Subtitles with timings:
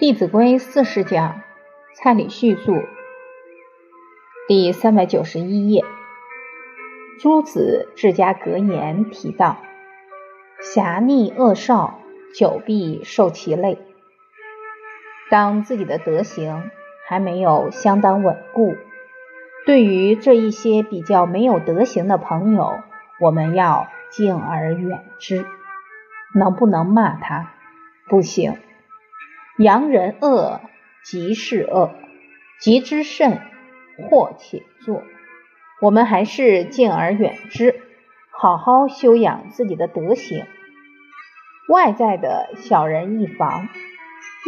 [0.00, 1.42] 弟子规》四十讲，
[1.92, 2.72] 蔡礼旭著，
[4.48, 5.84] 第三百九十一页。
[7.18, 9.58] 诸子治家格言提到：
[10.62, 12.00] 侠逆恶少，
[12.34, 13.76] 久必受其累。
[15.28, 16.70] 当自己的德行
[17.06, 18.76] 还没有相当稳固，
[19.66, 22.80] 对于这一些比较没有德行的朋友，
[23.20, 25.44] 我们要敬而远之。
[26.34, 27.52] 能不能骂他？
[28.08, 28.56] 不行。
[29.62, 30.62] 扬人恶，
[31.04, 31.90] 即是恶；
[32.60, 33.42] 极之甚，
[34.08, 35.02] 或且作。
[35.82, 37.78] 我们还是敬而远之，
[38.30, 40.46] 好好修养自己的德行。
[41.68, 43.68] 外在的小人易防，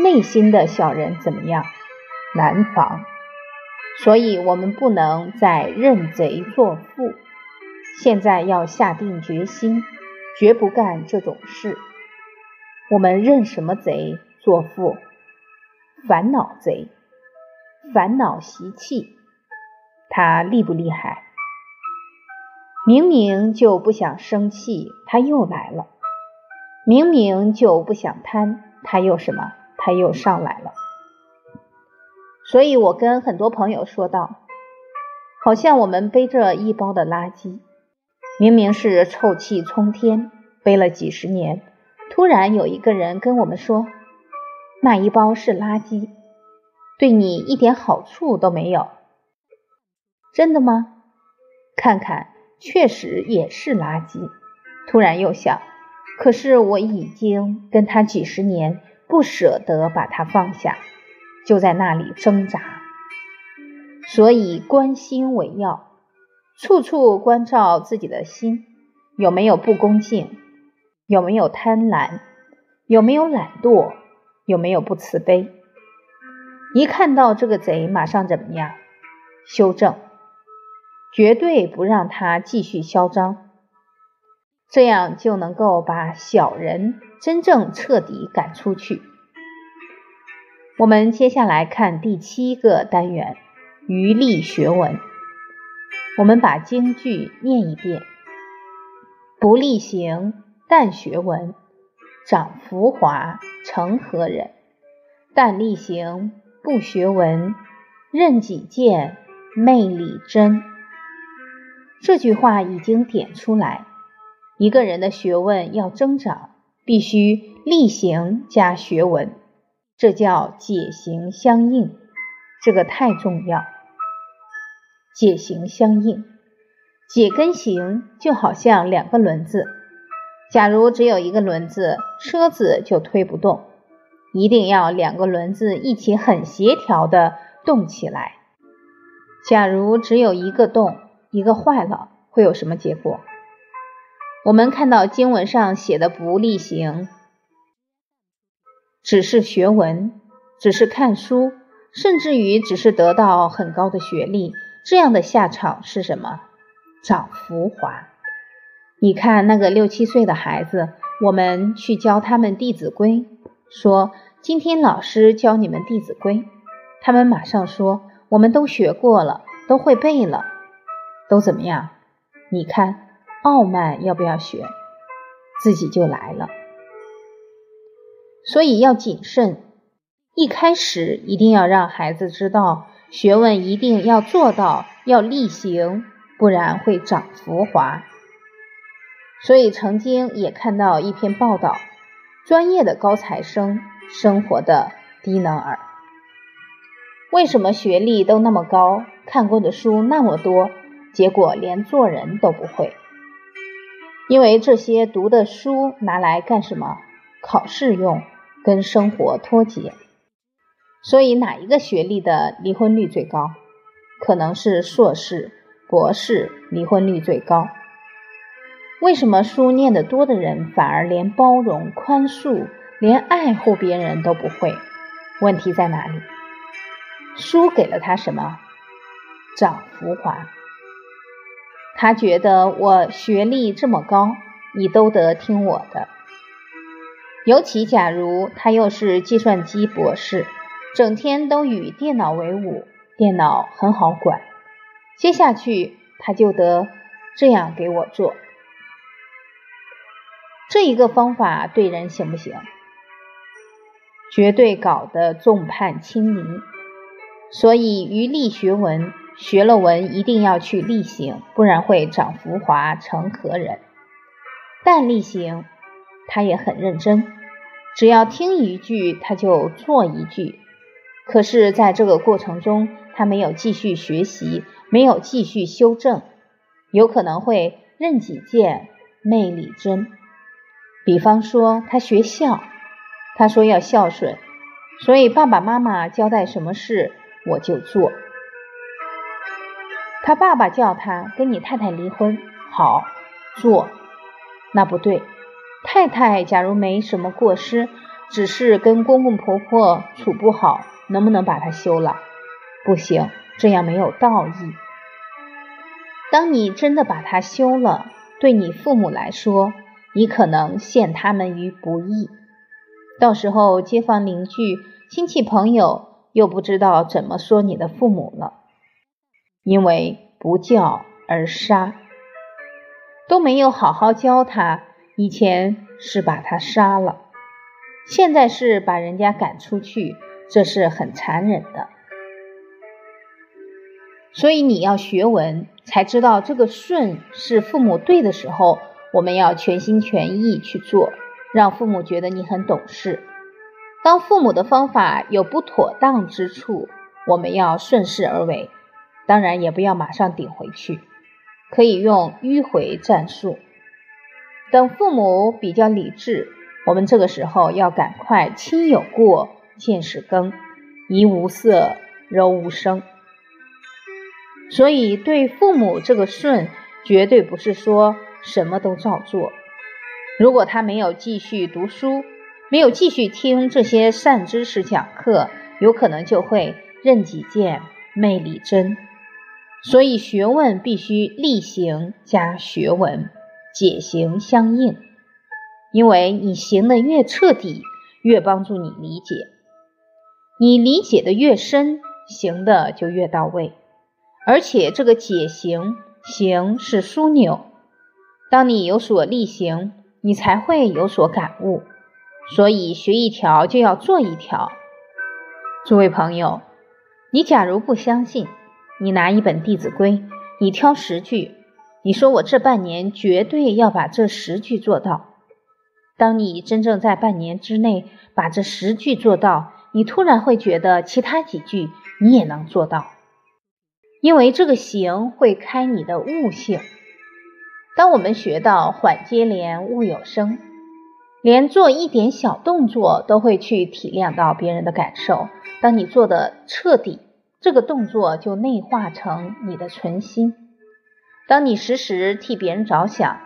[0.03, 1.67] 内心的小人怎么样？
[2.35, 3.05] 难防。
[4.03, 7.13] 所以，我们不能再认贼作父。
[8.03, 9.85] 现在要下定决心，
[10.39, 11.77] 绝不干这种事。
[12.91, 14.19] 我们认什么贼？
[14.43, 14.97] 作父，
[16.09, 16.89] 烦恼贼，
[17.95, 19.17] 烦恼习气，
[20.11, 21.23] 他厉不厉害？
[22.85, 25.87] 明明就不想生气，他又来了；
[26.85, 29.53] 明明就不想贪，他又什么？
[29.79, 30.73] 他又上来了。
[32.45, 34.41] 所以我跟很多朋友说道，
[35.45, 37.61] 好像我们背着一包的垃圾，
[38.41, 40.33] 明明是臭气冲天，
[40.65, 41.63] 背了几十年，
[42.11, 43.87] 突然有一个人跟我们说。
[44.85, 46.09] 那一包是垃圾，
[46.99, 48.89] 对你一点好处都没有，
[50.35, 50.89] 真的吗？
[51.77, 54.29] 看看，确实也是垃圾。
[54.89, 55.63] 突然又想，
[56.19, 60.79] 可是我已经跟他几十年，不舍得把它放下，
[61.47, 62.61] 就在那里挣扎。
[64.09, 65.93] 所以关心为要，
[66.59, 68.65] 处处关照自己的心，
[69.17, 70.39] 有没有不恭敬？
[71.07, 72.19] 有没有贪婪？
[72.89, 74.02] 有没有懒惰？
[74.45, 75.53] 有没有不慈悲？
[76.75, 78.73] 一看到这个贼，马上怎么样？
[79.45, 79.97] 修正，
[81.15, 83.51] 绝对不让他继续嚣张，
[84.71, 89.03] 这样就能够把小人真正彻底赶出去。
[90.79, 93.37] 我们接下来看第七个单元——
[93.87, 94.99] 余力学文。
[96.19, 98.03] 我们把京剧念一遍：
[99.39, 100.35] 不力行，
[100.69, 101.55] 但学文。
[102.25, 104.51] 长浮华成何人？
[105.35, 107.55] 但力行不学文，
[108.11, 109.17] 任己见
[109.57, 110.63] 昧理真。
[112.03, 113.87] 这句话已经点出来，
[114.59, 116.51] 一个人的学问要增长，
[116.85, 119.33] 必须力行加学文，
[119.97, 121.97] 这叫解行相应。
[122.63, 123.65] 这个太重要，
[125.17, 126.25] 解行相应，
[127.09, 129.67] 解跟行就好像两个轮子。
[130.53, 133.65] 假如只有一个轮子，车子就推不动，
[134.35, 138.35] 一定要两个轮子一起很协调的动起来。
[139.49, 140.99] 假如只有一个动，
[141.31, 143.21] 一个坏了，会有什么结果？
[144.45, 147.09] 我们看到经文上写的不力行，
[149.03, 150.21] 只是学文，
[150.61, 151.51] 只是看书，
[151.95, 154.53] 甚至于只是得到很高的学历，
[154.85, 156.43] 这样的下场是什么？
[157.03, 158.12] 长浮华。
[159.03, 160.91] 你看那个六七岁的孩子，
[161.25, 163.11] 我们去教他们《弟子规》，
[163.69, 166.35] 说今天老师教你们《弟子规》，
[167.01, 170.45] 他们马上说我们都学过了，都会背了，
[171.29, 171.89] 都怎么样？
[172.49, 173.09] 你看
[173.43, 174.65] 傲慢要不要学？
[175.65, 176.49] 自己就来了。
[178.45, 179.57] 所以要谨慎，
[180.37, 186.05] 一开始一定要让孩子知道学问一定要做到，要力行，
[186.39, 188.05] 不然会长浮华。
[189.45, 191.77] 所以曾经也看到一篇报道，
[192.47, 194.93] 专业的高材生生活的
[195.23, 195.81] 低能儿。
[197.33, 200.71] 为什么学历都那么高，看过的书那么多，
[201.13, 202.95] 结果连做人都不会？
[204.29, 206.99] 因为这些读的书拿来干什么？
[207.43, 208.23] 考试用，
[208.65, 209.93] 跟生活脱节。
[211.03, 213.51] 所以哪一个学历的离婚率最高？
[214.21, 215.51] 可能是硕士、
[215.89, 217.67] 博士离婚率最高。
[219.03, 222.69] 为什么书念得多的人反而连包容、宽恕、
[223.01, 224.73] 连爱护别人都不会？
[225.41, 226.21] 问题在哪里？
[227.37, 228.61] 书给了他什么？
[229.59, 230.47] 长浮华。
[231.97, 234.37] 他觉得我学历这么高，
[234.73, 236.07] 你都得听我的。
[237.45, 240.47] 尤其假如他又是计算机博士，
[240.95, 244.43] 整天都与电脑为伍，电脑很好管，
[245.19, 246.87] 接下去他就得
[247.37, 248.37] 这样给我做。
[250.73, 252.55] 这一个方法对人行不行？
[254.33, 256.43] 绝对搞得众叛亲离。
[257.51, 263.81] 所以于力学文，学了文一定要去力行，不然会长浮华成何人？
[264.83, 265.67] 但力行，
[266.29, 267.31] 他也很认真，
[267.95, 270.59] 只要听一句他就做一句。
[271.27, 276.23] 可是，在这个过程中，他没有继续学习，没有继续修正，
[276.91, 278.89] 有可能会任己见，
[279.23, 280.11] 昧理真。
[281.05, 282.63] 比方说，他学孝，
[283.37, 284.39] 他说要孝顺，
[285.01, 287.13] 所以爸爸妈妈交代什么事。
[287.45, 288.13] 我就做。
[290.23, 292.39] 他爸爸叫他跟你太太离婚，
[292.71, 293.03] 好
[293.57, 293.89] 做。
[294.71, 295.21] 那不对，
[295.83, 297.89] 太太假如没什么过失，
[298.31, 302.21] 只是跟公公婆婆处不好，能不能把他休了？
[302.85, 303.29] 不行，
[303.59, 304.53] 这样没有道义。
[306.31, 308.07] 当你真的把他休了，
[308.39, 309.73] 对你父母来说，
[310.15, 312.29] 你可能陷他们于不义。
[313.21, 314.79] 到时候街坊邻居、
[315.11, 316.11] 亲戚朋友。
[316.33, 318.55] 又不知道怎么说你的父母了，
[319.65, 321.95] 因为不教而杀，
[323.29, 324.85] 都没有好好教他。
[325.15, 327.21] 以前是把他杀了，
[328.07, 330.17] 现在是把人家赶出去，
[330.49, 331.91] 这是很残忍的。
[334.33, 338.79] 所以你要学文，才知道这个顺是父母对的时候，
[339.13, 341.13] 我们要全心全意去做，
[341.53, 343.23] 让父母觉得你很懂事。
[344.03, 346.89] 当父母的方法有不妥当之处，
[347.27, 348.69] 我们要顺势而为，
[349.27, 350.99] 当然也不要马上顶回去，
[351.71, 353.59] 可以用迂回战术。
[354.73, 356.49] 等父母比较理智，
[356.87, 360.53] 我们这个时候要赶快亲有过，见使更，
[361.09, 361.97] 怡无色，
[362.29, 363.03] 柔无声。
[364.71, 366.69] 所以对父母这个顺，
[367.05, 369.53] 绝对不是说什么都照做。
[370.39, 372.25] 如果他没有继续读书，
[372.71, 375.51] 没有继续听这些善知识讲课，
[375.81, 376.75] 有可能就会
[377.05, 377.83] 任己见、
[378.15, 378.97] 昧理真。
[379.85, 383.31] 所以学问必须力行加学问，
[383.75, 384.97] 解行相应。
[385.93, 387.83] 因为你行的越彻底，
[388.23, 389.49] 越帮助你理解；
[390.59, 393.73] 你理解的越深，行的就越到位。
[394.47, 397.67] 而且这个解行行是枢纽，
[398.53, 401.85] 当你有所力行，你才会有所感悟。
[402.55, 404.71] 所以学一条就要做一条。
[405.87, 406.61] 诸位朋友，
[407.33, 408.47] 你假如不相信，
[409.01, 410.11] 你拿一本《弟子规》，
[410.61, 411.53] 你挑十句，
[412.05, 415.29] 你说我这半年绝对要把这十句做到。
[416.19, 421.89] 当你真正在半年之内把这十句做到，你突然会觉得其他几句
[422.21, 423.07] 你也能做到，
[424.21, 426.81] 因为这个行会开你的悟性。
[427.95, 430.59] 当我们学到缓接连，悟有声。
[431.43, 435.49] 连做一点小动作都会去体谅到别人的感受。
[435.81, 437.19] 当你做的彻底，
[437.61, 440.55] 这个动作就内化成你的存心。
[441.49, 443.41] 当你时时替别人着想，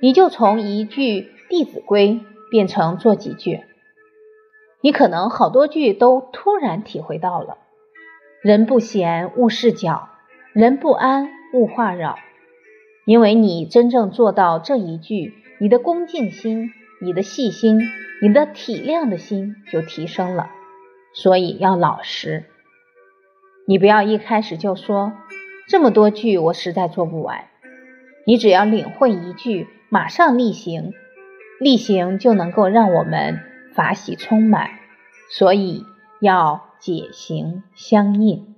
[0.00, 2.08] 你就从一句《弟子规》
[2.50, 3.62] 变成做几句。
[4.82, 7.56] 你可能好多句都突然体会到了。
[8.42, 10.08] 人不闲，勿事搅；
[10.52, 12.18] 人不安，勿话扰。
[13.04, 16.70] 因为你真正做到这一句，你的恭敬心。
[17.04, 17.80] 你的细心，
[18.22, 20.50] 你的体谅的心就提升了，
[21.12, 22.44] 所以要老实。
[23.66, 25.12] 你不要一开始就说
[25.66, 27.46] 这么多句，我实在做不完。
[28.24, 30.92] 你只要领会一句，马上例行，
[31.58, 33.40] 例行就能够让我们
[33.74, 34.70] 法喜充满。
[35.28, 35.84] 所以
[36.20, 38.51] 要解行相应。